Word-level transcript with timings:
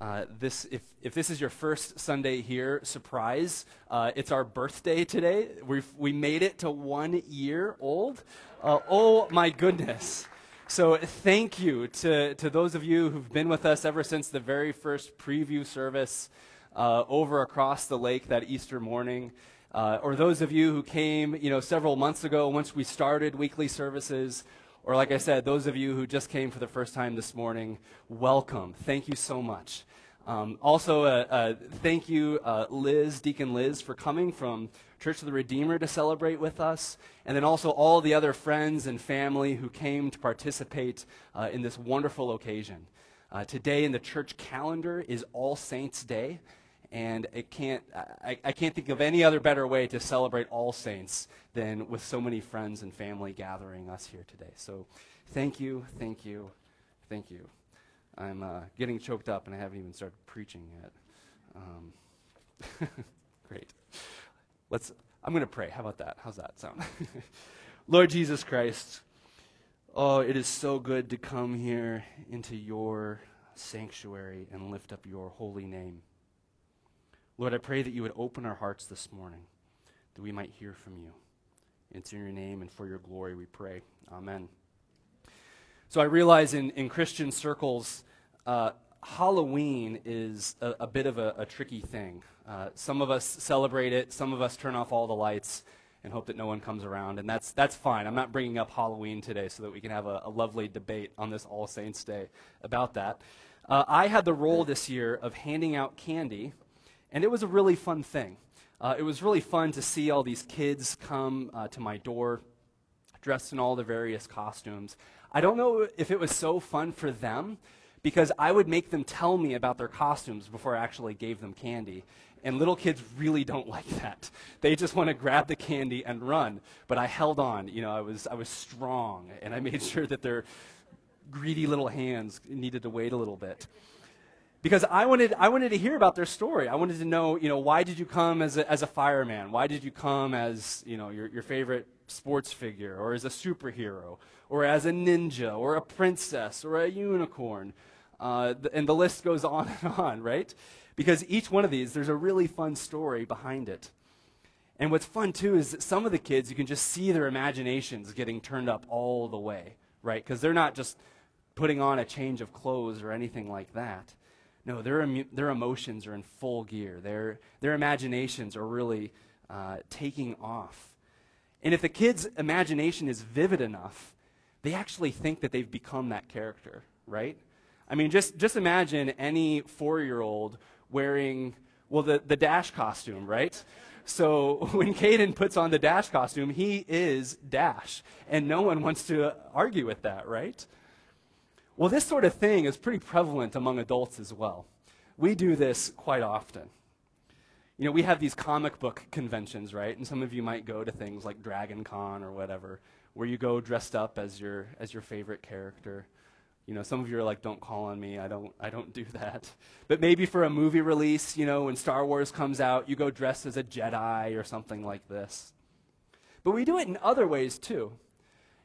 Uh, 0.00 0.24
this, 0.40 0.66
if, 0.72 0.82
if 1.02 1.14
this 1.14 1.30
is 1.30 1.40
your 1.40 1.50
first 1.50 2.00
Sunday 2.00 2.40
here, 2.40 2.80
surprise, 2.82 3.64
uh, 3.90 4.10
it's 4.16 4.32
our 4.32 4.42
birthday 4.42 5.04
today. 5.04 5.48
we 5.64 5.82
we 5.96 6.12
made 6.12 6.42
it 6.42 6.58
to 6.58 6.70
one 6.70 7.22
year 7.28 7.76
old. 7.78 8.24
Uh, 8.62 8.80
oh 8.90 9.28
my 9.30 9.50
goodness. 9.50 10.26
So 10.66 10.96
thank 10.96 11.60
you 11.60 11.86
to, 11.86 12.34
to 12.34 12.50
those 12.50 12.74
of 12.74 12.82
you 12.82 13.10
who've 13.10 13.32
been 13.32 13.48
with 13.48 13.64
us 13.64 13.84
ever 13.84 14.02
since 14.02 14.28
the 14.28 14.40
very 14.40 14.72
first 14.72 15.16
preview 15.16 15.64
service 15.64 16.28
uh, 16.74 17.04
over 17.08 17.42
across 17.42 17.86
the 17.86 17.98
lake 17.98 18.28
that 18.28 18.50
Easter 18.50 18.80
morning. 18.80 19.30
Uh, 19.72 19.98
or 20.02 20.16
those 20.16 20.40
of 20.40 20.50
you 20.50 20.72
who 20.72 20.82
came, 20.82 21.36
you 21.36 21.50
know, 21.50 21.60
several 21.60 21.94
months 21.94 22.24
ago 22.24 22.48
once 22.48 22.74
we 22.74 22.82
started 22.82 23.34
weekly 23.34 23.68
services, 23.68 24.42
or 24.84 24.94
like 24.94 25.10
I 25.10 25.16
said, 25.16 25.44
those 25.44 25.66
of 25.66 25.76
you 25.76 25.94
who 25.94 26.06
just 26.06 26.28
came 26.28 26.50
for 26.50 26.58
the 26.58 26.68
first 26.68 26.92
time 26.92 27.16
this 27.16 27.34
morning, 27.34 27.78
welcome. 28.10 28.74
Thank 28.84 29.08
you 29.08 29.16
so 29.16 29.40
much. 29.40 29.84
Um, 30.26 30.58
also, 30.60 31.04
uh, 31.04 31.24
uh, 31.30 31.54
thank 31.82 32.08
you, 32.08 32.38
uh, 32.44 32.66
Liz, 32.68 33.20
Deacon 33.20 33.54
Liz, 33.54 33.80
for 33.80 33.94
coming 33.94 34.30
from 34.30 34.68
Church 35.00 35.20
of 35.22 35.26
the 35.26 35.32
Redeemer 35.32 35.78
to 35.78 35.86
celebrate 35.86 36.38
with 36.38 36.60
us. 36.60 36.98
And 37.24 37.34
then 37.34 37.44
also 37.44 37.70
all 37.70 38.02
the 38.02 38.12
other 38.12 38.34
friends 38.34 38.86
and 38.86 39.00
family 39.00 39.54
who 39.54 39.70
came 39.70 40.10
to 40.10 40.18
participate 40.18 41.06
uh, 41.34 41.48
in 41.50 41.62
this 41.62 41.78
wonderful 41.78 42.34
occasion. 42.34 42.86
Uh, 43.32 43.44
today 43.44 43.84
in 43.84 43.92
the 43.92 43.98
church 43.98 44.36
calendar 44.36 45.04
is 45.08 45.24
All 45.32 45.56
Saints' 45.56 46.04
Day. 46.04 46.40
And 46.94 47.26
it 47.32 47.50
can't, 47.50 47.82
I, 48.24 48.38
I 48.44 48.52
can't 48.52 48.72
think 48.72 48.88
of 48.88 49.00
any 49.00 49.24
other 49.24 49.40
better 49.40 49.66
way 49.66 49.88
to 49.88 49.98
celebrate 49.98 50.46
All 50.48 50.72
Saints 50.72 51.26
than 51.52 51.88
with 51.88 52.04
so 52.04 52.20
many 52.20 52.38
friends 52.38 52.82
and 52.82 52.94
family 52.94 53.32
gathering 53.32 53.90
us 53.90 54.06
here 54.06 54.24
today. 54.28 54.52
So 54.54 54.86
thank 55.32 55.58
you, 55.58 55.84
thank 55.98 56.24
you, 56.24 56.52
thank 57.08 57.32
you. 57.32 57.48
I'm 58.16 58.44
uh, 58.44 58.60
getting 58.78 59.00
choked 59.00 59.28
up 59.28 59.46
and 59.46 59.56
I 59.56 59.58
haven't 59.58 59.80
even 59.80 59.92
started 59.92 60.14
preaching 60.24 60.68
yet. 60.80 60.92
Um, 61.56 62.88
great. 63.48 63.72
Let's, 64.70 64.92
I'm 65.24 65.32
going 65.32 65.40
to 65.40 65.48
pray. 65.48 65.70
How 65.70 65.80
about 65.80 65.98
that? 65.98 66.18
How's 66.22 66.36
that 66.36 66.60
sound? 66.60 66.80
Lord 67.88 68.08
Jesus 68.08 68.44
Christ, 68.44 69.00
oh, 69.96 70.20
it 70.20 70.36
is 70.36 70.46
so 70.46 70.78
good 70.78 71.10
to 71.10 71.16
come 71.16 71.58
here 71.58 72.04
into 72.30 72.54
your 72.54 73.20
sanctuary 73.56 74.46
and 74.52 74.70
lift 74.70 74.92
up 74.92 75.04
your 75.04 75.30
holy 75.30 75.66
name. 75.66 76.02
Lord, 77.36 77.52
I 77.52 77.58
pray 77.58 77.82
that 77.82 77.92
you 77.92 78.02
would 78.02 78.12
open 78.14 78.46
our 78.46 78.54
hearts 78.54 78.86
this 78.86 79.10
morning, 79.10 79.40
that 80.14 80.22
we 80.22 80.30
might 80.30 80.50
hear 80.50 80.72
from 80.72 80.96
you. 80.98 81.10
It's 81.90 82.12
in 82.12 82.20
your 82.20 82.30
name 82.30 82.62
and 82.62 82.70
for 82.70 82.86
your 82.86 82.98
glory 82.98 83.34
we 83.34 83.46
pray. 83.46 83.82
Amen. 84.12 84.48
So 85.88 86.00
I 86.00 86.04
realize 86.04 86.54
in, 86.54 86.70
in 86.70 86.88
Christian 86.88 87.32
circles, 87.32 88.04
uh, 88.46 88.70
Halloween 89.02 89.98
is 90.04 90.54
a, 90.60 90.74
a 90.80 90.86
bit 90.86 91.06
of 91.06 91.18
a, 91.18 91.34
a 91.36 91.44
tricky 91.44 91.80
thing. 91.80 92.22
Uh, 92.48 92.68
some 92.76 93.02
of 93.02 93.10
us 93.10 93.24
celebrate 93.24 93.92
it, 93.92 94.12
some 94.12 94.32
of 94.32 94.40
us 94.40 94.56
turn 94.56 94.76
off 94.76 94.92
all 94.92 95.08
the 95.08 95.12
lights 95.12 95.64
and 96.04 96.12
hope 96.12 96.26
that 96.26 96.36
no 96.36 96.46
one 96.46 96.60
comes 96.60 96.84
around, 96.84 97.18
and 97.18 97.28
that's, 97.28 97.50
that's 97.50 97.74
fine. 97.74 98.06
I'm 98.06 98.14
not 98.14 98.30
bringing 98.30 98.58
up 98.58 98.70
Halloween 98.70 99.20
today 99.20 99.48
so 99.48 99.64
that 99.64 99.72
we 99.72 99.80
can 99.80 99.90
have 99.90 100.06
a, 100.06 100.22
a 100.24 100.30
lovely 100.30 100.68
debate 100.68 101.10
on 101.18 101.30
this 101.30 101.44
All 101.46 101.66
Saints 101.66 102.04
Day 102.04 102.28
about 102.62 102.94
that. 102.94 103.22
Uh, 103.68 103.84
I 103.88 104.06
had 104.06 104.24
the 104.24 104.34
role 104.34 104.64
this 104.64 104.88
year 104.88 105.16
of 105.16 105.34
handing 105.34 105.74
out 105.74 105.96
candy 105.96 106.52
and 107.14 107.22
it 107.22 107.30
was 107.30 107.44
a 107.44 107.46
really 107.46 107.76
fun 107.76 108.02
thing. 108.02 108.36
Uh, 108.80 108.96
it 108.98 109.02
was 109.02 109.22
really 109.22 109.40
fun 109.40 109.70
to 109.72 109.80
see 109.80 110.10
all 110.10 110.24
these 110.24 110.42
kids 110.42 110.96
come 111.00 111.50
uh, 111.54 111.68
to 111.68 111.80
my 111.80 111.96
door 111.96 112.42
dressed 113.22 113.52
in 113.52 113.58
all 113.58 113.76
the 113.76 113.84
various 113.84 114.26
costumes. 114.26 114.96
I 115.32 115.40
don't 115.40 115.56
know 115.56 115.88
if 115.96 116.10
it 116.10 116.18
was 116.20 116.32
so 116.32 116.60
fun 116.60 116.92
for 116.92 117.10
them 117.10 117.56
because 118.02 118.30
I 118.38 118.52
would 118.52 118.68
make 118.68 118.90
them 118.90 119.04
tell 119.04 119.38
me 119.38 119.54
about 119.54 119.78
their 119.78 119.88
costumes 119.88 120.48
before 120.48 120.76
I 120.76 120.82
actually 120.82 121.14
gave 121.14 121.40
them 121.40 121.54
candy. 121.54 122.02
And 122.42 122.58
little 122.58 122.76
kids 122.76 123.00
really 123.16 123.44
don't 123.44 123.68
like 123.76 123.88
that. 124.00 124.28
They 124.60 124.76
just 124.76 124.94
want 124.94 125.08
to 125.08 125.14
grab 125.14 125.46
the 125.46 125.56
candy 125.56 126.04
and 126.04 126.20
run. 126.20 126.60
But 126.88 126.98
I 126.98 127.06
held 127.06 127.38
on. 127.38 127.68
You 127.68 127.80
know, 127.80 127.96
I 127.96 128.00
was, 128.00 128.26
I 128.26 128.34
was 128.34 128.48
strong, 128.48 129.30
and 129.40 129.54
I 129.54 129.60
made 129.60 129.82
sure 129.94 130.06
that 130.08 130.20
their 130.20 130.44
greedy 131.30 131.66
little 131.66 131.88
hands 131.88 132.40
needed 132.46 132.82
to 132.82 132.90
wait 132.90 133.12
a 133.12 133.16
little 133.16 133.36
bit 133.36 133.66
because 134.64 134.82
I 134.82 135.04
wanted, 135.04 135.34
I 135.38 135.50
wanted 135.50 135.72
to 135.72 135.76
hear 135.76 135.94
about 135.94 136.14
their 136.14 136.24
story. 136.24 136.68
I 136.68 136.74
wanted 136.74 136.98
to 136.98 137.04
know, 137.04 137.36
you 137.36 137.50
know, 137.50 137.58
why 137.58 137.82
did 137.82 137.98
you 137.98 138.06
come 138.06 138.40
as 138.40 138.56
a, 138.56 138.68
as 138.68 138.80
a 138.80 138.86
fireman? 138.86 139.52
Why 139.52 139.66
did 139.66 139.84
you 139.84 139.90
come 139.90 140.32
as, 140.32 140.82
you 140.86 140.96
know, 140.96 141.10
your, 141.10 141.26
your 141.26 141.42
favorite 141.42 141.86
sports 142.06 142.50
figure 142.50 142.96
or 142.96 143.12
as 143.12 143.26
a 143.26 143.28
superhero 143.28 144.16
or 144.48 144.64
as 144.64 144.86
a 144.86 144.90
ninja 144.90 145.54
or 145.54 145.76
a 145.76 145.82
princess 145.82 146.64
or 146.64 146.80
a 146.80 146.88
unicorn? 146.88 147.74
Uh, 148.18 148.54
th- 148.54 148.72
and 148.72 148.88
the 148.88 148.94
list 148.94 149.22
goes 149.22 149.44
on 149.44 149.70
and 149.82 149.92
on, 149.98 150.22
right? 150.22 150.54
Because 150.96 151.28
each 151.28 151.50
one 151.50 151.66
of 151.66 151.70
these, 151.70 151.92
there's 151.92 152.08
a 152.08 152.14
really 152.14 152.46
fun 152.46 152.74
story 152.74 153.26
behind 153.26 153.68
it. 153.68 153.90
And 154.78 154.90
what's 154.90 155.04
fun 155.04 155.34
too 155.34 155.56
is 155.56 155.72
that 155.72 155.82
some 155.82 156.06
of 156.06 156.10
the 156.10 156.18
kids, 156.18 156.48
you 156.48 156.56
can 156.56 156.64
just 156.64 156.86
see 156.86 157.12
their 157.12 157.26
imaginations 157.26 158.14
getting 158.14 158.40
turned 158.40 158.70
up 158.70 158.86
all 158.88 159.28
the 159.28 159.36
way, 159.36 159.74
right? 160.02 160.24
Because 160.24 160.40
they're 160.40 160.54
not 160.54 160.74
just 160.74 160.96
putting 161.54 161.82
on 161.82 161.98
a 161.98 162.04
change 162.06 162.40
of 162.40 162.54
clothes 162.54 163.02
or 163.02 163.12
anything 163.12 163.50
like 163.50 163.70
that. 163.74 164.14
No, 164.66 164.80
their, 164.80 165.06
their 165.32 165.50
emotions 165.50 166.06
are 166.06 166.14
in 166.14 166.22
full 166.22 166.64
gear. 166.64 167.00
Their, 167.02 167.40
their 167.60 167.74
imaginations 167.74 168.56
are 168.56 168.66
really 168.66 169.12
uh, 169.50 169.78
taking 169.90 170.36
off. 170.40 170.94
And 171.62 171.74
if 171.74 171.80
the 171.80 171.88
kid's 171.88 172.26
imagination 172.38 173.08
is 173.08 173.22
vivid 173.22 173.60
enough, 173.60 174.14
they 174.62 174.72
actually 174.72 175.10
think 175.10 175.40
that 175.40 175.52
they've 175.52 175.70
become 175.70 176.08
that 176.10 176.28
character, 176.28 176.82
right? 177.06 177.36
I 177.88 177.94
mean, 177.94 178.10
just, 178.10 178.38
just 178.38 178.56
imagine 178.56 179.10
any 179.10 179.60
four 179.60 180.00
year 180.00 180.20
old 180.20 180.58
wearing, 180.90 181.54
well, 181.90 182.02
the, 182.02 182.22
the 182.26 182.36
Dash 182.36 182.70
costume, 182.70 183.26
right? 183.26 183.62
So 184.06 184.68
when 184.72 184.94
Caden 184.94 185.34
puts 185.34 185.56
on 185.56 185.70
the 185.70 185.78
Dash 185.78 186.08
costume, 186.08 186.50
he 186.50 186.84
is 186.88 187.34
Dash. 187.36 188.02
And 188.28 188.48
no 188.48 188.62
one 188.62 188.82
wants 188.82 189.06
to 189.08 189.34
argue 189.52 189.86
with 189.86 190.02
that, 190.02 190.26
right? 190.26 190.64
Well, 191.76 191.88
this 191.88 192.04
sort 192.04 192.24
of 192.24 192.34
thing 192.34 192.66
is 192.66 192.76
pretty 192.76 193.00
prevalent 193.00 193.56
among 193.56 193.80
adults 193.80 194.20
as 194.20 194.32
well. 194.32 194.66
We 195.16 195.34
do 195.34 195.56
this 195.56 195.92
quite 195.96 196.22
often. 196.22 196.70
You 197.76 197.86
know, 197.86 197.90
we 197.90 198.02
have 198.02 198.20
these 198.20 198.34
comic 198.34 198.78
book 198.78 199.06
conventions, 199.10 199.74
right? 199.74 199.96
And 199.96 200.06
some 200.06 200.22
of 200.22 200.32
you 200.32 200.40
might 200.40 200.66
go 200.66 200.84
to 200.84 200.92
things 200.92 201.24
like 201.24 201.42
Dragon 201.42 201.82
Con 201.82 202.22
or 202.22 202.30
whatever, 202.30 202.80
where 203.14 203.26
you 203.26 203.36
go 203.36 203.60
dressed 203.60 203.96
up 203.96 204.18
as 204.18 204.40
your 204.40 204.68
as 204.78 204.92
your 204.92 205.02
favorite 205.02 205.42
character. 205.42 206.06
You 206.66 206.74
know, 206.74 206.84
some 206.84 207.00
of 207.00 207.10
you 207.10 207.18
are 207.18 207.24
like, 207.24 207.42
"Don't 207.42 207.60
call 207.60 207.86
on 207.86 207.98
me. 207.98 208.20
I 208.20 208.28
don't. 208.28 208.52
I 208.60 208.70
don't 208.70 208.92
do 208.92 209.04
that." 209.12 209.50
But 209.88 210.00
maybe 210.00 210.26
for 210.26 210.44
a 210.44 210.50
movie 210.50 210.80
release, 210.80 211.36
you 211.36 211.44
know, 211.44 211.64
when 211.64 211.74
Star 211.74 212.06
Wars 212.06 212.30
comes 212.30 212.60
out, 212.60 212.88
you 212.88 212.94
go 212.94 213.10
dressed 213.10 213.46
as 213.46 213.56
a 213.56 213.64
Jedi 213.64 214.38
or 214.38 214.44
something 214.44 214.86
like 214.86 215.08
this. 215.08 215.52
But 216.44 216.52
we 216.52 216.64
do 216.64 216.78
it 216.78 216.86
in 216.86 216.98
other 217.02 217.26
ways 217.26 217.58
too. 217.58 217.98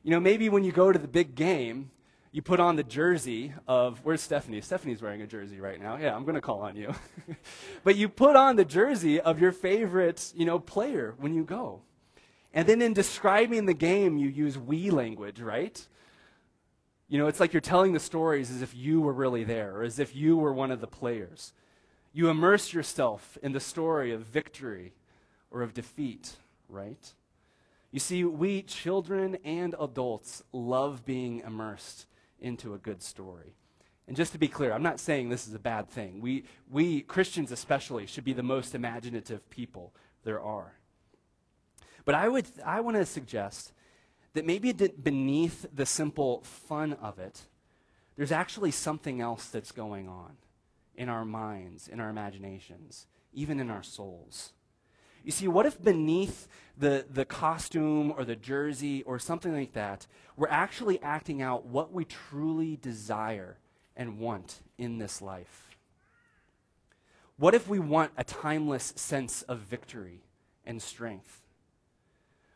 You 0.04 0.12
know, 0.12 0.20
maybe 0.20 0.48
when 0.48 0.64
you 0.64 0.72
go 0.72 0.92
to 0.92 1.00
the 1.00 1.08
big 1.08 1.34
game, 1.34 1.90
you 2.32 2.42
put 2.42 2.60
on 2.60 2.76
the 2.76 2.84
jersey 2.84 3.54
of 3.68 4.00
where's 4.04 4.22
Stephanie? 4.22 4.62
Stephanie's 4.62 5.02
wearing 5.02 5.22
a 5.22 5.28
jersey 5.28 5.60
right 5.60 5.82
now. 5.82 5.98
Yeah, 5.98 6.16
I'm 6.16 6.24
going 6.24 6.36
to 6.36 6.42
call 6.42 6.62
on 6.62 6.76
you. 6.76 6.94
but 7.84 7.96
you 7.96 8.08
put 8.08 8.36
on 8.36 8.56
the 8.56 8.66
jersey 8.66 9.20
of 9.20 9.42
your 9.42 9.52
favorite, 9.52 10.32
you 10.36 10.46
know, 10.46 10.60
player 10.60 11.16
when 11.18 11.34
you 11.34 11.44
go. 11.44 11.82
And 12.54 12.68
then 12.68 12.82
in 12.82 12.94
describing 12.94 13.66
the 13.66 13.74
game, 13.74 14.18
you 14.18 14.30
use 14.30 14.58
we 14.58 14.92
language, 14.92 15.40
right? 15.42 15.88
You 17.08 17.18
know, 17.18 17.28
it's 17.28 17.40
like 17.40 17.52
you're 17.52 17.62
telling 17.62 17.94
the 17.94 18.00
stories 18.00 18.52
as 18.52 18.62
if 18.62 18.76
you 18.76 19.02
were 19.02 19.14
really 19.14 19.44
there, 19.44 19.78
or 19.78 19.84
as 19.84 19.98
if 19.98 20.16
you 20.16 20.38
were 20.38 20.54
one 20.54 20.70
of 20.70 20.82
the 20.82 20.88
players. 20.88 21.54
You 22.14 22.30
immerse 22.30 22.74
yourself 22.74 23.38
in 23.42 23.54
the 23.54 23.60
story 23.60 24.12
of 24.12 24.22
victory 24.22 24.94
or 25.50 25.64
of 25.64 25.74
defeat, 25.74 26.34
right? 26.68 27.14
You 27.92 28.00
see, 28.00 28.24
we 28.24 28.62
children 28.62 29.38
and 29.44 29.74
adults 29.80 30.44
love 30.52 31.06
being 31.06 31.40
immersed 31.40 32.06
into 32.42 32.74
a 32.74 32.78
good 32.78 33.02
story. 33.02 33.56
And 34.08 34.18
just 34.18 34.32
to 34.32 34.40
be 34.40 34.48
clear, 34.48 34.74
I'm 34.74 34.84
not 34.84 35.00
saying 35.00 35.30
this 35.30 35.48
is 35.48 35.54
a 35.54 35.60
bad 35.60 35.90
thing. 35.90 36.20
We, 36.20 36.44
we 36.70 37.02
Christians 37.02 37.52
especially, 37.52 38.08
should 38.08 38.24
be 38.24 38.34
the 38.34 38.44
most 38.44 38.74
imaginative 38.74 39.48
people 39.50 39.94
there 40.24 40.42
are. 40.42 40.74
But 42.06 42.16
I, 42.16 42.28
would, 42.28 42.48
I 42.66 42.82
want 42.82 42.98
to 42.98 43.06
suggest 43.06 43.72
that 44.34 44.46
maybe 44.46 44.72
beneath 44.72 45.68
the 45.74 45.86
simple 45.86 46.42
fun 46.42 46.94
of 46.94 47.20
it, 47.20 47.42
there's 48.16 48.32
actually 48.32 48.72
something 48.72 49.22
else 49.22 49.46
that's 49.46 49.72
going 49.72 50.08
on 50.10 50.38
in 50.96 51.08
our 51.08 51.24
minds, 51.24 51.88
in 51.88 52.00
our 52.00 52.10
imaginations, 52.10 53.06
even 53.32 53.60
in 53.60 53.70
our 53.70 53.84
souls. 53.84 54.54
You 55.30 55.34
see, 55.34 55.48
what 55.48 55.68
if 55.68 55.80
beneath 55.80 56.48
the, 56.76 57.06
the 57.08 57.24
costume 57.24 58.12
or 58.18 58.26
the 58.26 58.36
jersey 58.36 59.04
or 59.04 59.20
something 59.20 59.54
like 59.54 59.74
that, 59.74 60.08
we're 60.36 60.48
actually 60.48 61.00
acting 61.04 61.40
out 61.40 61.68
what 61.68 61.94
we 61.94 62.04
truly 62.04 62.80
desire 62.82 63.60
and 63.96 64.18
want 64.18 64.64
in 64.80 64.98
this 64.98 65.22
life? 65.22 65.70
What 67.38 67.54
if 67.54 67.68
we 67.68 67.78
want 67.78 68.12
a 68.18 68.24
timeless 68.24 68.92
sense 68.96 69.44
of 69.44 69.60
victory 69.60 70.24
and 70.66 70.82
strength? 70.82 71.42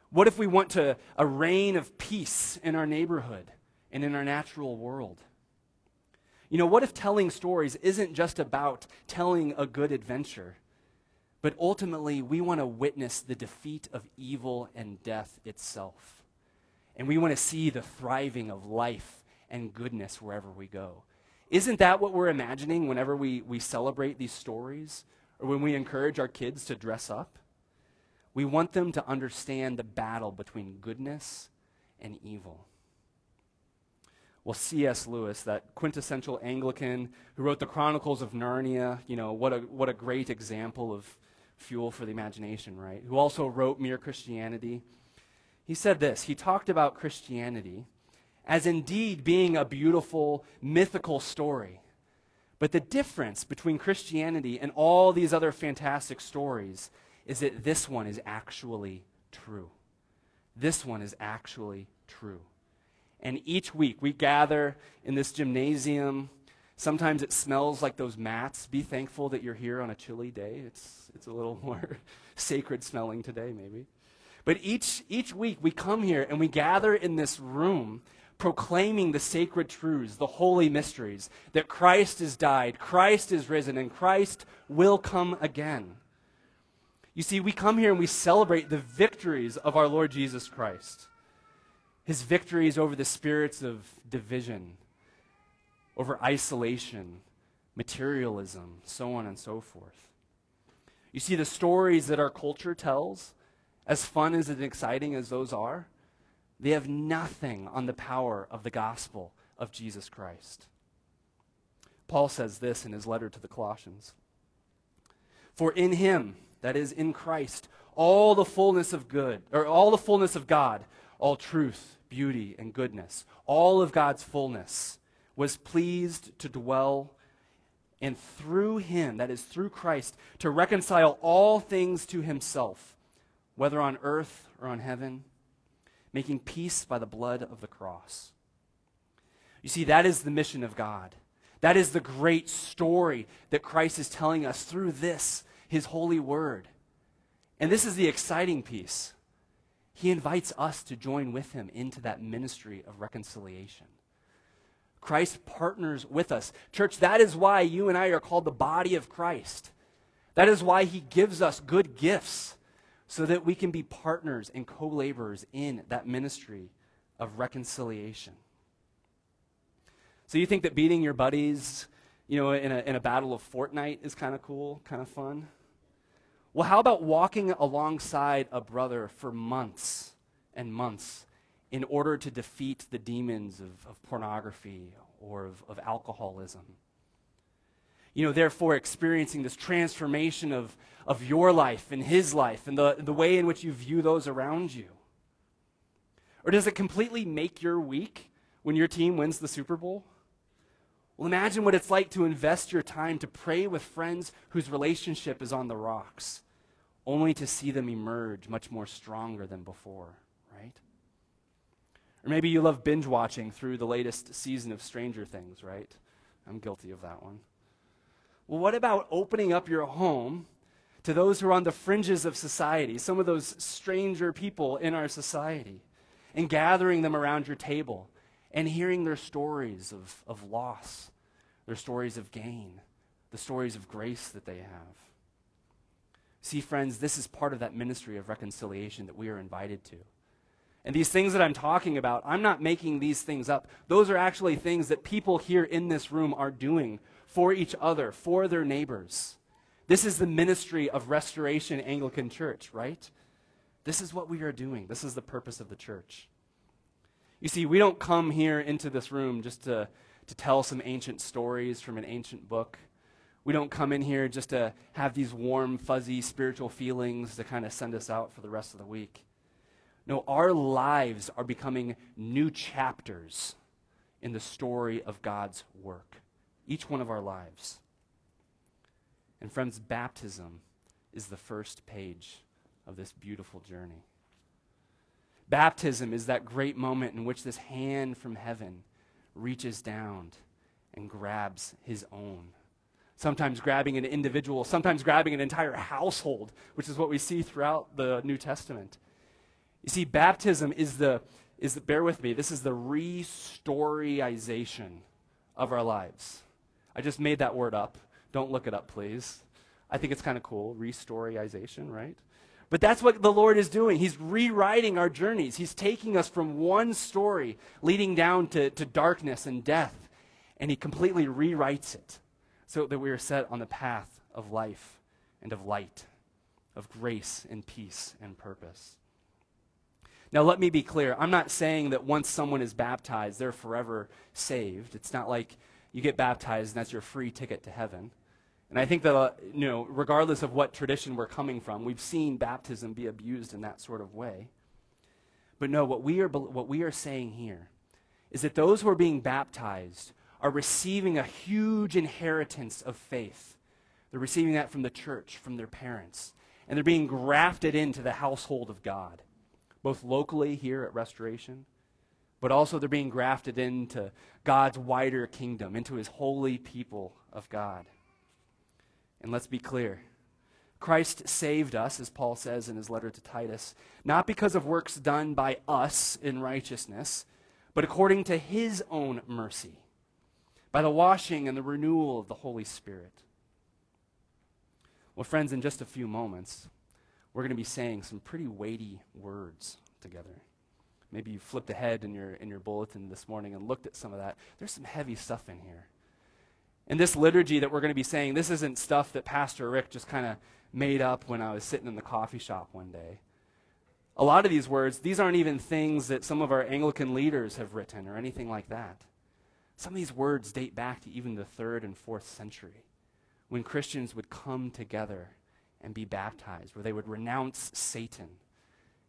What 0.09 0.25
if 0.25 0.39
we 0.39 0.47
want 0.47 0.71
to, 0.71 0.97
a 1.15 1.27
reign 1.27 1.75
of 1.75 1.99
peace 1.99 2.59
in 2.63 2.73
our 2.75 2.87
neighborhood 2.87 3.51
and 3.91 4.03
in 4.03 4.15
our 4.15 4.25
natural 4.25 4.77
world? 4.77 5.19
You 6.49 6.57
know, 6.57 6.65
what 6.65 6.81
if 6.81 6.91
telling 6.91 7.29
stories 7.29 7.75
isn't 7.83 8.15
just 8.15 8.39
about 8.39 8.87
telling 9.05 9.53
a 9.59 9.67
good 9.67 9.91
adventure, 9.91 10.55
but 11.44 11.54
ultimately 11.60 12.22
we 12.22 12.42
want 12.42 12.62
to 12.62 12.66
witness 12.66 13.19
the 13.19 13.36
defeat 13.36 13.90
of 13.94 14.01
evil 14.18 14.69
and 14.74 15.04
death 15.04 15.40
itself? 15.45 16.24
And 16.95 17.07
we 17.07 17.18
want 17.18 17.34
to 17.34 17.38
see 17.38 17.69
the 17.69 17.81
thriving 17.81 18.50
of 18.50 18.66
life 18.66 19.24
and 19.50 19.74
goodness 19.74 20.22
wherever 20.22 20.50
we 20.50 20.68
go. 20.68 21.04
Isn't 21.50 21.80
that 21.80 22.00
what 22.00 22.13
we're 22.13 22.30
imagining 22.30 22.88
whenever 22.88 23.16
we, 23.16 23.42
we 23.42 23.60
celebrate 23.60 24.18
these 24.18 24.31
stories 24.31 25.04
or 25.38 25.50
when 25.50 25.62
we 25.62 25.75
encourage 25.75 26.18
our 26.18 26.30
kids 26.30 26.63
to 26.66 26.75
dress 26.75 27.10
up? 27.10 27.38
We 28.34 28.45
want 28.45 28.72
them 28.72 28.92
to 28.94 29.07
understand 29.07 29.78
the 29.78 29.84
battle 29.84 30.31
between 30.31 30.78
goodness 30.81 31.50
and 32.00 32.18
evil. 32.24 32.68
Well, 34.45 34.54
C.S. 34.54 35.07
Lewis, 35.07 35.44
that 35.44 35.75
quintessential 35.75 36.40
Anglican 36.42 37.10
who 37.36 37.44
wrote 37.44 37.60
the 37.60 37.66
Chronicles 37.66 38.22
of 38.22 38.31
Narnia, 38.31 39.00
you 39.07 39.16
know, 39.16 39.34
what 39.34 39.54
a, 39.54 39.60
what 39.60 39.90
a 39.90 39.94
great 39.94 40.30
example 40.30 40.94
of 40.94 41.18
fuel 41.63 41.89
for 41.92 42.06
the 42.06 42.12
imagination, 42.12 42.77
right? 42.77 43.01
Who 43.07 43.18
also 43.18 43.48
wrote 43.48 43.80
Mere 43.80 43.98
Christianity. 43.98 44.81
He 45.65 45.74
said 45.74 46.00
this 46.00 46.24
He 46.24 46.36
talked 46.36 46.69
about 46.69 46.95
Christianity 46.95 47.86
as 48.45 48.65
indeed 48.65 49.24
being 49.24 49.56
a 49.56 49.65
beautiful, 49.65 50.44
mythical 50.62 51.19
story. 51.19 51.80
But 52.60 52.71
the 52.71 52.80
difference 52.80 53.44
between 53.44 53.77
Christianity 53.77 54.60
and 54.60 54.71
all 54.75 55.13
these 55.13 55.33
other 55.33 55.51
fantastic 55.51 56.21
stories 56.21 56.92
is 57.25 57.39
that 57.39 57.63
this 57.63 57.88
one 57.88 58.07
is 58.07 58.21
actually 58.25 59.04
true. 59.31 59.69
This 60.56 60.86
one 60.86 61.01
is 61.01 61.16
actually 61.19 61.88
true. 62.07 62.42
And 63.21 63.42
each 63.45 63.74
week 63.74 63.98
we 64.01 64.13
gather 64.13 64.77
in 65.04 65.16
this 65.16 65.31
gymnasium. 65.31 66.30
Sometimes 66.75 67.24
it 67.24 67.31
smells 67.31 67.81
like 67.81 67.95
those 67.95 68.18
mats. 68.18 68.68
Be 68.68 68.81
thankful 68.81 69.30
that 69.30 69.42
you're 69.42 69.54
here 69.54 69.81
on 69.81 69.89
a 69.89 69.95
chilly 69.95 70.31
day. 70.31 70.63
It's, 70.66 71.02
it's 71.15 71.27
a 71.27 71.31
little 71.31 71.60
more 71.63 72.00
sacred 72.36 72.83
smelling 72.83 73.24
today, 73.24 73.51
maybe. 73.51 73.86
But 74.45 74.57
each, 74.62 75.04
each 75.07 75.33
week 75.33 75.57
we 75.62 75.71
come 75.71 76.04
here 76.04 76.25
and 76.30 76.39
we 76.39 76.48
gather 76.48 76.94
in 76.94 77.15
this 77.15 77.39
room 77.39 78.01
proclaiming 78.38 79.12
the 79.12 79.19
sacred 79.19 79.69
truths, 79.69 80.18
the 80.18 80.27
holy 80.27 80.68
mysteries, 80.68 81.30
that 81.54 81.69
Christ 81.69 82.19
has 82.19 82.36
died, 82.36 82.77
Christ 82.77 83.31
is 83.31 83.50
risen, 83.50 83.77
and 83.77 83.94
Christ 83.94 84.45
will 84.68 84.98
come 84.98 85.38
again. 85.39 85.95
You 87.13 87.24
see, 87.24 87.39
we 87.39 87.51
come 87.54 87.77
here 87.77 87.92
and 87.92 88.00
we 88.00 88.07
celebrate 88.07 88.69
the 88.69 88.80
victories 88.80 89.56
of 89.56 89.77
our 89.77 89.88
Lord 89.88 90.12
Jesus 90.12 90.50
Christ 90.50 91.07
his 92.06 92.21
victories 92.21 92.77
over 92.77 92.95
the 92.95 93.06
spirits 93.06 93.63
of 93.63 93.89
division, 94.09 94.77
over 95.95 96.21
isolation, 96.21 97.21
materialism, 97.75 98.81
so 98.83 99.13
on 99.13 99.25
and 99.25 99.39
so 99.39 99.62
forth. 99.62 100.07
You 101.13 101.19
see, 101.19 101.36
the 101.36 101.45
stories 101.45 102.07
that 102.07 102.19
our 102.19 102.31
culture 102.31 102.75
tells, 102.75 103.33
as 103.86 104.06
fun 104.06 104.33
as 104.33 104.50
and 104.50 104.62
exciting 104.62 105.15
as 105.15 105.30
those 105.30 105.54
are, 105.54 105.88
they 106.60 106.71
have 106.71 106.89
nothing 106.89 107.68
on 107.68 107.86
the 107.86 107.94
power 107.94 108.48
of 108.50 108.63
the 108.63 108.69
gospel 108.69 109.31
of 109.57 109.71
Jesus 109.71 110.10
Christ. 110.10 110.65
Paul 112.07 112.30
says 112.30 112.57
this 112.57 112.86
in 112.86 112.94
his 112.94 113.07
letter 113.07 113.30
to 113.30 113.39
the 113.39 113.48
Colossians 113.48 114.13
For 115.54 115.71
in 115.71 115.94
him, 115.94 116.36
that 116.62 116.75
is, 116.75 116.92
in 116.92 117.13
Christ, 117.13 117.68
all 117.95 118.33
the 118.33 118.45
fullness 118.45 118.92
of 118.92 119.07
good, 119.07 119.44
or 119.51 119.68
all 119.68 119.92
the 119.92 119.98
fullness 119.98 120.36
of 120.36 120.48
God, 120.48 120.83
all 121.19 121.36
truth, 121.36 121.98
beauty, 122.09 122.56
and 122.57 122.74
goodness, 122.74 123.25
all 123.45 123.81
of 123.81 123.92
God's 123.92 124.24
fullness, 124.24 124.98
was 125.36 125.57
pleased 125.57 126.38
to 126.39 126.50
dwell 126.50 127.13
and 128.03 128.19
through 128.19 128.79
him, 128.79 129.15
that 129.17 129.31
is, 129.31 129.41
through 129.44 129.69
Christ, 129.69 130.17
to 130.39 130.50
reconcile 130.50 131.17
all 131.21 131.61
things 131.61 132.05
to 132.07 132.19
himself, 132.21 132.97
whether 133.55 133.79
on 133.79 133.97
earth 134.03 134.50
or 134.61 134.67
on 134.67 134.79
heaven, 134.79 135.23
making 136.11 136.39
peace 136.39 136.83
by 136.83 137.00
the 137.00 137.05
blood 137.05 137.41
of 137.41 137.61
the 137.61 137.67
cross. 137.67 138.33
You 139.61 139.69
see, 139.69 139.85
that 139.85 140.05
is 140.05 140.23
the 140.23 140.31
mission 140.31 140.65
of 140.65 140.75
God. 140.75 141.15
That 141.61 141.77
is 141.77 141.91
the 141.91 142.01
great 142.01 142.50
story 142.50 143.25
that 143.51 143.61
Christ 143.61 143.97
is 143.97 144.09
telling 144.09 144.45
us 144.45 144.65
through 144.65 144.91
this, 144.91 145.45
his 145.69 145.85
holy 145.85 146.19
word. 146.19 146.67
And 147.57 147.71
this 147.71 147.85
is 147.85 147.95
the 147.95 148.09
exciting 148.09 148.63
piece. 148.63 149.13
He 149.94 150.11
invites 150.11 150.51
us 150.57 150.83
to 150.83 150.97
join 150.97 151.31
with 151.31 151.53
him 151.53 151.69
into 151.73 152.01
that 152.01 152.21
ministry 152.21 152.83
of 152.85 152.99
reconciliation. 152.99 153.88
Christ 155.03 155.45
partners 155.45 156.05
with 156.05 156.31
us. 156.31 156.53
Church, 156.71 157.00
that 157.00 157.19
is 157.19 157.35
why 157.35 157.59
you 157.61 157.89
and 157.89 157.97
I 157.97 158.07
are 158.07 158.21
called 158.21 158.45
the 158.45 158.51
body 158.51 158.95
of 158.95 159.09
Christ. 159.09 159.71
That 160.35 160.47
is 160.47 160.63
why 160.63 160.85
he 160.85 161.01
gives 161.01 161.41
us 161.41 161.59
good 161.59 161.97
gifts 161.97 162.55
so 163.07 163.25
that 163.25 163.45
we 163.45 163.53
can 163.53 163.69
be 163.69 163.83
partners 163.83 164.50
and 164.55 164.65
co 164.65 164.88
laborers 164.88 165.45
in 165.51 165.83
that 165.89 166.07
ministry 166.07 166.71
of 167.19 167.38
reconciliation. 167.38 168.33
So 170.25 170.38
you 170.38 170.45
think 170.45 170.63
that 170.63 170.73
beating 170.73 171.01
your 171.01 171.13
buddies, 171.13 171.88
you 172.27 172.39
know, 172.39 172.53
in 172.53 172.71
a, 172.71 172.79
in 172.79 172.95
a 172.95 173.01
battle 173.01 173.33
of 173.33 173.44
Fortnite 173.51 173.99
is 174.03 174.15
kind 174.15 174.33
of 174.33 174.41
cool, 174.41 174.81
kind 174.85 175.01
of 175.01 175.09
fun? 175.09 175.49
Well, 176.53 176.67
how 176.67 176.79
about 176.79 177.03
walking 177.03 177.51
alongside 177.51 178.47
a 178.51 178.61
brother 178.61 179.09
for 179.17 179.33
months 179.33 180.13
and 180.53 180.73
months 180.73 181.25
in 181.73 181.83
order 181.85 182.15
to 182.15 182.29
defeat 182.29 182.85
the 182.91 182.99
demons 182.99 183.59
of, 183.59 183.87
of 183.89 184.01
pornography 184.03 184.93
or 185.19 185.45
of, 185.45 185.63
of 185.67 185.79
alcoholism? 185.79 186.61
You 188.13 188.27
know, 188.27 188.31
therefore, 188.31 188.75
experiencing 188.75 189.41
this 189.41 189.55
transformation 189.55 190.51
of, 190.51 190.77
of 191.07 191.23
your 191.25 191.51
life 191.51 191.91
and 191.91 192.03
his 192.03 192.31
life 192.31 192.67
and 192.67 192.77
the, 192.77 192.97
the 192.99 193.11
way 193.11 193.39
in 193.39 193.47
which 193.47 193.63
you 193.63 193.73
view 193.73 194.03
those 194.03 194.27
around 194.27 194.75
you? 194.75 194.85
Or 196.45 196.51
does 196.51 196.67
it 196.67 196.75
completely 196.75 197.25
make 197.25 197.63
your 197.63 197.79
week 197.79 198.29
when 198.61 198.75
your 198.75 198.87
team 198.87 199.17
wins 199.17 199.39
the 199.39 199.47
Super 199.47 199.75
Bowl? 199.75 200.05
Well, 201.17 201.25
imagine 201.25 201.63
what 201.63 201.73
it's 201.73 201.89
like 201.89 202.11
to 202.11 202.23
invest 202.23 202.71
your 202.71 202.83
time 202.83 203.17
to 203.17 203.27
pray 203.27 203.65
with 203.65 203.81
friends 203.81 204.31
whose 204.49 204.69
relationship 204.69 205.41
is 205.41 205.51
on 205.51 205.69
the 205.69 205.75
rocks, 205.75 206.43
only 207.07 207.33
to 207.33 207.47
see 207.47 207.71
them 207.71 207.89
emerge 207.89 208.47
much 208.47 208.69
more 208.69 208.85
stronger 208.85 209.47
than 209.47 209.63
before? 209.63 210.19
Or 212.23 212.29
maybe 212.29 212.49
you 212.49 212.61
love 212.61 212.83
binge 212.83 213.05
watching 213.05 213.51
through 213.51 213.77
the 213.77 213.87
latest 213.87 214.33
season 214.33 214.71
of 214.71 214.81
Stranger 214.81 215.25
Things, 215.25 215.63
right? 215.63 215.91
I'm 216.47 216.59
guilty 216.59 216.91
of 216.91 217.01
that 217.01 217.21
one. 217.21 217.39
Well, 218.47 218.59
what 218.59 218.75
about 218.75 219.07
opening 219.11 219.53
up 219.53 219.67
your 219.69 219.85
home 219.85 220.45
to 221.03 221.13
those 221.13 221.39
who 221.39 221.47
are 221.47 221.53
on 221.53 221.63
the 221.63 221.71
fringes 221.71 222.25
of 222.25 222.37
society, 222.37 222.97
some 222.97 223.19
of 223.19 223.25
those 223.25 223.56
stranger 223.61 224.31
people 224.31 224.77
in 224.77 224.94
our 224.94 225.07
society, 225.07 225.81
and 226.33 226.49
gathering 226.49 227.01
them 227.01 227.15
around 227.15 227.47
your 227.47 227.56
table 227.56 228.09
and 228.51 228.68
hearing 228.68 229.03
their 229.03 229.15
stories 229.15 229.92
of, 229.92 230.23
of 230.27 230.49
loss, 230.49 231.11
their 231.65 231.75
stories 231.75 232.18
of 232.18 232.31
gain, 232.31 232.81
the 233.31 233.37
stories 233.37 233.75
of 233.75 233.87
grace 233.87 234.30
that 234.30 234.45
they 234.45 234.57
have. 234.57 234.95
See, 236.42 236.61
friends, 236.61 236.99
this 236.99 237.18
is 237.18 237.25
part 237.25 237.53
of 237.53 237.59
that 237.59 237.75
ministry 237.75 238.18
of 238.18 238.30
reconciliation 238.30 239.07
that 239.07 239.18
we 239.18 239.30
are 239.30 239.39
invited 239.39 239.83
to. 239.85 239.97
And 240.85 240.94
these 240.94 241.09
things 241.09 241.33
that 241.33 241.42
I'm 241.42 241.54
talking 241.54 241.97
about, 241.97 242.23
I'm 242.25 242.42
not 242.42 242.61
making 242.61 242.99
these 242.99 243.21
things 243.21 243.47
up. 243.47 243.68
Those 243.87 244.09
are 244.09 244.18
actually 244.18 244.56
things 244.56 244.90
that 244.90 245.04
people 245.04 245.37
here 245.37 245.63
in 245.63 245.87
this 245.87 246.11
room 246.11 246.33
are 246.33 246.52
doing 246.52 246.99
for 247.25 247.54
each 247.54 247.73
other, 247.80 248.11
for 248.11 248.47
their 248.47 248.66
neighbors. 248.66 249.37
This 249.87 250.06
is 250.06 250.18
the 250.18 250.28
ministry 250.28 250.90
of 250.90 251.09
Restoration 251.09 251.80
Anglican 251.80 252.30
Church, 252.30 252.69
right? 252.73 253.09
This 253.85 254.02
is 254.02 254.13
what 254.13 254.30
we 254.30 254.42
are 254.42 254.52
doing. 254.52 254.87
This 254.87 255.04
is 255.04 255.13
the 255.13 255.21
purpose 255.21 255.59
of 255.59 255.69
the 255.69 255.75
church. 255.75 256.28
You 257.40 257.49
see, 257.49 257.66
we 257.66 257.80
don't 257.80 257.99
come 257.99 258.31
here 258.31 258.59
into 258.59 258.90
this 258.90 259.11
room 259.11 259.42
just 259.42 259.63
to, 259.66 259.87
to 260.28 260.35
tell 260.35 260.63
some 260.63 260.81
ancient 260.85 261.21
stories 261.21 261.81
from 261.81 261.97
an 261.97 262.06
ancient 262.06 262.47
book. 262.47 262.78
We 263.44 263.52
don't 263.52 263.71
come 263.71 263.92
in 263.92 264.02
here 264.02 264.30
just 264.30 264.49
to 264.49 264.73
have 264.94 265.13
these 265.13 265.33
warm, 265.33 265.78
fuzzy 265.78 266.21
spiritual 266.21 266.69
feelings 266.69 267.35
to 267.35 267.44
kind 267.44 267.66
of 267.66 267.73
send 267.73 267.95
us 267.95 268.09
out 268.09 268.31
for 268.31 268.40
the 268.40 268.49
rest 268.49 268.73
of 268.73 268.80
the 268.80 268.85
week. 268.85 269.25
No, 270.06 270.24
our 270.28 270.52
lives 270.52 271.30
are 271.38 271.44
becoming 271.44 271.95
new 272.18 272.52
chapters 272.52 273.56
in 274.22 274.33
the 274.33 274.40
story 274.40 275.02
of 275.04 275.22
God's 275.22 275.64
work. 275.81 276.22
Each 276.68 276.90
one 276.90 277.02
of 277.02 277.10
our 277.10 277.22
lives. 277.22 277.80
And, 279.42 279.52
friends, 279.52 279.80
baptism 279.80 280.62
is 281.14 281.28
the 281.28 281.38
first 281.38 281.86
page 281.86 282.44
of 282.88 282.95
this 282.95 283.12
beautiful 283.14 283.62
journey. 283.62 284.06
Baptism 285.50 286.14
is 286.14 286.26
that 286.26 286.45
great 286.45 286.78
moment 286.78 287.14
in 287.14 287.26
which 287.26 287.44
this 287.44 287.57
hand 287.57 288.18
from 288.18 288.36
heaven 288.36 288.83
reaches 289.36 289.81
down 289.81 290.31
and 290.94 291.10
grabs 291.10 291.76
his 291.83 292.06
own. 292.12 292.50
Sometimes 293.16 293.60
grabbing 293.60 293.98
an 293.98 294.06
individual, 294.06 294.64
sometimes 294.64 295.04
grabbing 295.04 295.33
an 295.33 295.40
entire 295.40 295.74
household, 295.74 296.52
which 296.76 296.90
is 296.90 296.98
what 296.98 297.10
we 297.10 297.18
see 297.18 297.42
throughout 297.42 297.95
the 297.95 298.22
New 298.24 298.38
Testament. 298.38 298.98
You 299.83 299.90
see, 299.90 300.06
baptism 300.06 300.73
is 300.73 300.97
the, 300.97 301.21
is 301.57 301.75
the 301.75 301.81
bear 301.81 302.04
with 302.04 302.23
me, 302.23 302.33
this 302.33 302.52
is 302.52 302.63
the 302.63 302.75
restoryization 302.75 305.02
of 305.56 305.71
our 305.71 305.83
lives. 305.83 306.42
I 306.95 307.02
just 307.02 307.19
made 307.19 307.37
that 307.40 307.56
word 307.56 307.75
up. 307.75 307.97
Don't 308.31 308.52
look 308.52 308.66
it 308.66 308.73
up, 308.73 308.87
please. 308.87 309.44
I 309.92 309.97
think 309.97 310.11
it's 310.11 310.21
kind 310.21 310.37
of 310.37 310.44
cool. 310.44 310.75
Restoryization, 310.75 311.92
right? 311.92 312.16
But 312.69 312.81
that's 312.81 313.04
what 313.04 313.21
the 313.21 313.31
Lord 313.31 313.57
is 313.57 313.69
doing. 313.69 313.99
He's 313.99 314.19
rewriting 314.19 314.97
our 314.97 315.09
journeys. 315.09 315.57
He's 315.57 315.75
taking 315.75 316.18
us 316.18 316.28
from 316.28 316.57
one 316.57 316.95
story 316.95 317.59
leading 317.83 318.16
down 318.16 318.47
to, 318.47 318.71
to 318.71 318.85
darkness 318.85 319.45
and 319.45 319.63
death, 319.63 320.09
and 320.57 320.71
He 320.71 320.75
completely 320.75 321.28
rewrites 321.28 321.94
it 321.94 322.18
so 322.66 322.87
that 322.87 322.97
we 322.97 323.11
are 323.11 323.19
set 323.19 323.45
on 323.52 323.59
the 323.59 323.68
path 323.68 324.21
of 324.33 324.52
life 324.52 324.97
and 325.44 325.54
of 325.54 325.68
light, 325.68 326.06
of 326.75 326.90
grace 326.90 327.45
and 327.47 327.63
peace 327.66 328.16
and 328.19 328.37
purpose. 328.37 328.95
Now, 330.33 330.42
let 330.42 330.59
me 330.59 330.71
be 330.71 330.81
clear. 330.81 331.16
I'm 331.19 331.30
not 331.30 331.52
saying 331.52 331.92
that 331.92 332.06
once 332.06 332.28
someone 332.28 332.63
is 332.63 332.73
baptized, 332.73 333.37
they're 333.37 333.52
forever 333.52 334.09
saved. 334.33 334.95
It's 334.95 335.13
not 335.13 335.30
like 335.30 335.56
you 335.92 336.02
get 336.02 336.18
baptized 336.18 336.71
and 336.71 336.80
that's 336.80 336.92
your 336.92 337.04
free 337.04 337.30
ticket 337.30 337.61
to 337.63 337.69
heaven. 337.69 338.11
And 338.71 338.80
I 338.80 338.85
think 338.85 339.04
that, 339.04 339.16
uh, 339.16 339.30
you 339.54 339.68
know, 339.68 339.85
regardless 339.87 340.42
of 340.42 340.52
what 340.52 340.73
tradition 340.73 341.16
we're 341.16 341.28
coming 341.28 341.61
from, 341.61 341.85
we've 341.85 342.02
seen 342.02 342.37
baptism 342.37 342.94
be 342.94 343.06
abused 343.06 343.54
in 343.54 343.61
that 343.61 343.80
sort 343.80 344.02
of 344.02 344.16
way. 344.16 344.47
But 345.59 345.69
no, 345.69 345.85
what 345.85 346.02
we 346.02 346.19
are, 346.21 346.28
what 346.28 346.68
we 346.68 346.81
are 346.81 346.92
saying 346.92 347.33
here 347.33 347.69
is 348.31 348.42
that 348.42 348.56
those 348.56 348.81
who 348.81 348.90
are 348.90 348.95
being 348.95 349.21
baptized 349.21 350.13
are 350.42 350.49
receiving 350.49 351.19
a 351.19 351.23
huge 351.23 351.95
inheritance 351.95 352.81
of 352.81 352.97
faith. 352.97 353.56
They're 354.09 354.19
receiving 354.19 354.54
that 354.54 354.71
from 354.71 354.81
the 354.81 354.90
church, 354.90 355.37
from 355.37 355.57
their 355.57 355.68
parents, 355.68 356.33
and 356.68 356.75
they're 356.75 356.83
being 356.83 357.06
grafted 357.06 357.75
into 357.75 358.02
the 358.02 358.13
household 358.13 358.71
of 358.71 358.81
God, 358.81 359.21
both 359.83 360.04
locally 360.04 360.56
here 360.56 360.83
at 360.83 360.94
Restoration, 360.94 361.66
but 362.42 362.52
also 362.52 362.80
they're 362.80 362.90
being 362.90 363.09
grafted 363.09 363.57
into 363.59 364.11
God's 364.44 364.78
wider 364.78 365.28
kingdom, 365.28 365.75
into 365.75 365.95
his 365.95 366.07
holy 366.07 366.57
people 366.57 367.13
of 367.31 367.49
God. 367.49 367.85
And 369.21 369.31
let's 369.31 369.47
be 369.47 369.59
clear 369.59 370.02
Christ 370.80 371.30
saved 371.30 371.75
us, 371.75 372.02
as 372.02 372.09
Paul 372.09 372.35
says 372.35 372.68
in 372.68 372.75
his 372.75 372.90
letter 372.90 373.09
to 373.09 373.21
Titus, 373.21 373.73
not 374.04 374.28
because 374.28 374.54
of 374.54 374.66
works 374.66 374.95
done 374.95 375.33
by 375.33 375.59
us 375.66 376.18
in 376.21 376.42
righteousness, 376.42 377.25
but 377.73 377.85
according 377.85 378.25
to 378.25 378.37
his 378.37 378.83
own 378.92 379.21
mercy, 379.25 379.80
by 380.73 380.81
the 380.81 380.90
washing 380.90 381.47
and 381.47 381.56
the 381.56 381.61
renewal 381.61 382.19
of 382.19 382.28
the 382.28 382.33
Holy 382.33 382.66
Spirit. 382.66 383.13
Well, 385.16 385.23
friends, 385.23 385.54
in 385.54 385.61
just 385.61 385.81
a 385.81 385.85
few 385.85 386.06
moments, 386.06 386.68
we're 387.33 387.44
going 387.44 387.49
to 387.49 387.56
be 387.56 387.63
saying 387.63 388.04
some 388.04 388.19
pretty 388.19 388.47
weighty 388.47 389.02
words 389.16 389.78
together. 390.02 390.42
Maybe 391.11 391.31
you 391.31 391.40
flipped 391.40 391.69
ahead 391.69 392.04
in 392.04 392.13
your, 392.13 392.33
in 392.33 392.49
your 392.49 392.59
bulletin 392.59 393.09
this 393.09 393.28
morning 393.28 393.54
and 393.54 393.68
looked 393.68 393.85
at 393.85 393.95
some 393.95 394.13
of 394.13 394.19
that. 394.19 394.35
There's 394.57 394.71
some 394.71 394.83
heavy 394.83 395.16
stuff 395.16 395.47
in 395.47 395.59
here. 395.59 395.87
And 396.87 396.99
this 396.99 397.16
liturgy 397.16 397.59
that 397.59 397.71
we're 397.71 397.81
going 397.81 397.92
to 397.92 397.95
be 397.95 398.04
saying, 398.04 398.33
this 398.33 398.49
isn't 398.49 398.78
stuff 398.78 399.13
that 399.13 399.23
Pastor 399.23 399.69
Rick 399.69 399.90
just 399.90 400.07
kind 400.07 400.25
of 400.25 400.37
made 400.73 401.02
up 401.02 401.25
when 401.28 401.42
I 401.42 401.54
was 401.54 401.63
sitting 401.63 401.87
in 401.87 401.95
the 401.95 402.02
coffee 402.02 402.40
shop 402.40 402.69
one 402.71 402.92
day. 402.92 403.19
A 404.18 404.23
lot 404.23 404.45
of 404.45 404.52
these 404.52 404.68
words, 404.68 404.99
these 404.99 405.19
aren't 405.19 405.37
even 405.37 405.59
things 405.59 406.07
that 406.07 406.23
some 406.23 406.42
of 406.42 406.52
our 406.52 406.63
Anglican 406.63 407.13
leaders 407.13 407.57
have 407.57 407.73
written 407.73 408.07
or 408.07 408.18
anything 408.18 408.49
like 408.49 408.69
that. 408.69 409.02
Some 409.75 409.94
of 409.94 409.97
these 409.97 410.13
words 410.13 410.52
date 410.52 410.75
back 410.75 411.02
to 411.02 411.11
even 411.11 411.35
the 411.35 411.45
third 411.45 411.83
and 411.83 411.97
fourth 411.97 412.28
century 412.28 412.85
when 413.49 413.63
Christians 413.63 414.16
would 414.16 414.30
come 414.30 414.69
together 414.69 415.30
and 415.83 415.94
be 415.94 416.06
baptized, 416.06 416.75
where 416.75 416.83
they 416.83 416.94
would 416.94 417.07
renounce 417.07 417.71
Satan 417.73 418.30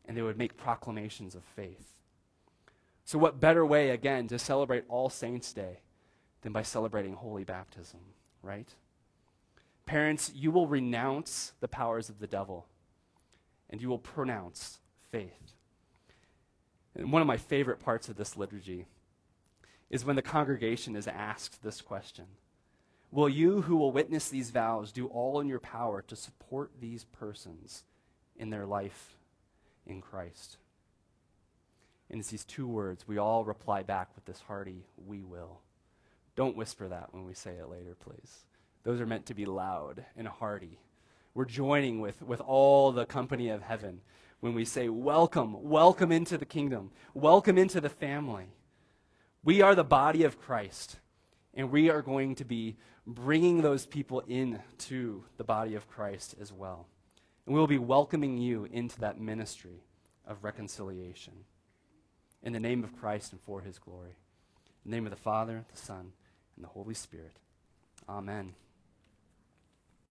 and 0.04 0.16
they 0.16 0.23
would 0.23 0.37
make 0.37 0.57
proclamations 0.57 1.35
of 1.35 1.45
faith. 1.45 1.95
So, 3.04 3.19
what 3.19 3.40
better 3.40 3.64
way, 3.64 3.90
again, 3.90 4.28
to 4.28 4.38
celebrate 4.38 4.85
All 4.88 5.09
Saints' 5.09 5.52
Day 5.52 5.81
than 6.43 6.52
by 6.52 6.62
celebrating 6.62 7.14
holy 7.14 7.45
baptism, 7.45 8.00
right? 8.43 8.69
Parents, 9.87 10.33
you 10.35 10.50
will 10.50 10.66
renounce 10.66 11.52
the 11.61 11.69
powers 11.69 12.09
of 12.09 12.19
the 12.19 12.26
devil 12.26 12.66
and 13.71 13.81
you 13.81 13.88
will 13.88 13.99
pronounce 13.99 14.78
faith. 15.11 15.52
And 16.95 17.12
one 17.12 17.23
of 17.23 17.28
my 17.28 17.37
favorite 17.37 17.81
parts 17.81 18.09
of 18.09 18.16
this 18.16 18.37
liturgy 18.37 18.87
is 19.90 20.04
when 20.04 20.16
the 20.16 20.23
congregation 20.23 20.97
is 20.97 21.07
asked 21.07 21.62
this 21.62 21.81
question 21.81 22.26
Will 23.14 23.28
you, 23.28 23.62
who 23.62 23.76
will 23.76 23.92
witness 23.92 24.28
these 24.28 24.50
vows, 24.50 24.90
do 24.90 25.06
all 25.06 25.38
in 25.38 25.47
your 25.47 25.61
power 25.61 26.02
to 26.02 26.16
support 26.16 26.73
these 26.80 27.04
persons 27.04 27.85
in 28.35 28.50
their 28.50 28.66
life 28.66 29.16
in 29.87 30.00
Christ? 30.00 30.56
And 32.11 32.18
it's 32.18 32.30
these 32.30 32.44
two 32.44 32.66
words. 32.66 33.06
We 33.06 33.18
all 33.18 33.44
reply 33.44 33.85
back 33.85 34.09
with 34.16 34.25
this 34.25 34.40
hearty, 34.40 34.83
We 34.97 35.23
will. 35.23 35.61
Don't 36.35 36.56
whisper 36.56 36.88
that 36.88 37.14
when 37.14 37.25
we 37.25 37.35
say 37.35 37.52
it 37.52 37.71
later, 37.71 37.94
please. 37.94 38.47
Those 38.83 39.00
are 39.00 39.06
meant 39.06 39.26
to 39.26 39.35
be 39.35 39.47
loud 39.47 40.04
and 40.16 40.26
hearty. 40.26 40.80
We're 41.35 41.44
joining 41.44 42.00
with, 42.00 42.21
with 42.21 42.40
all 42.40 42.90
the 42.90 43.06
company 43.06 43.49
of 43.49 43.62
heaven 43.62 44.00
when 44.40 44.54
we 44.54 44.64
say, 44.64 44.88
Welcome, 44.88 45.62
welcome 45.62 46.11
into 46.11 46.37
the 46.37 46.44
kingdom, 46.44 46.90
welcome 47.14 47.59
into 47.59 47.80
the 47.80 47.88
family. 47.88 48.47
We 49.44 49.62
are 49.62 49.76
the 49.76 49.85
body 49.85 50.25
of 50.25 50.40
Christ, 50.40 50.97
and 51.54 51.70
we 51.70 51.90
are 51.90 52.02
going 52.02 52.34
to 52.37 52.44
be 52.44 52.76
bringing 53.06 53.62
those 53.62 53.87
people 53.87 54.20
into 54.20 55.25
the 55.37 55.44
body 55.44 55.75
of 55.75 55.88
Christ 55.88 56.34
as 56.40 56.52
well. 56.52 56.87
And 57.46 57.54
we 57.54 57.61
will 57.61 57.66
be 57.66 57.78
welcoming 57.78 58.38
you 58.38 58.66
into 58.73 58.99
that 59.00 59.20
ministry 59.20 59.82
of 60.26 60.42
reconciliation. 60.42 61.34
In 62.42 62.52
the 62.52 62.61
name 62.61 62.84
of 62.84 62.99
Christ 62.99 63.32
and 63.32 63.40
for 63.40 63.61
his 63.61 63.78
glory. 63.78 64.16
In 64.84 64.90
the 64.90 64.96
name 64.96 65.06
of 65.06 65.11
the 65.11 65.16
Father, 65.16 65.64
the 65.70 65.80
Son, 65.80 66.12
and 66.56 66.64
the 66.64 66.68
Holy 66.68 66.94
Spirit. 66.94 67.37
Amen. 68.08 68.54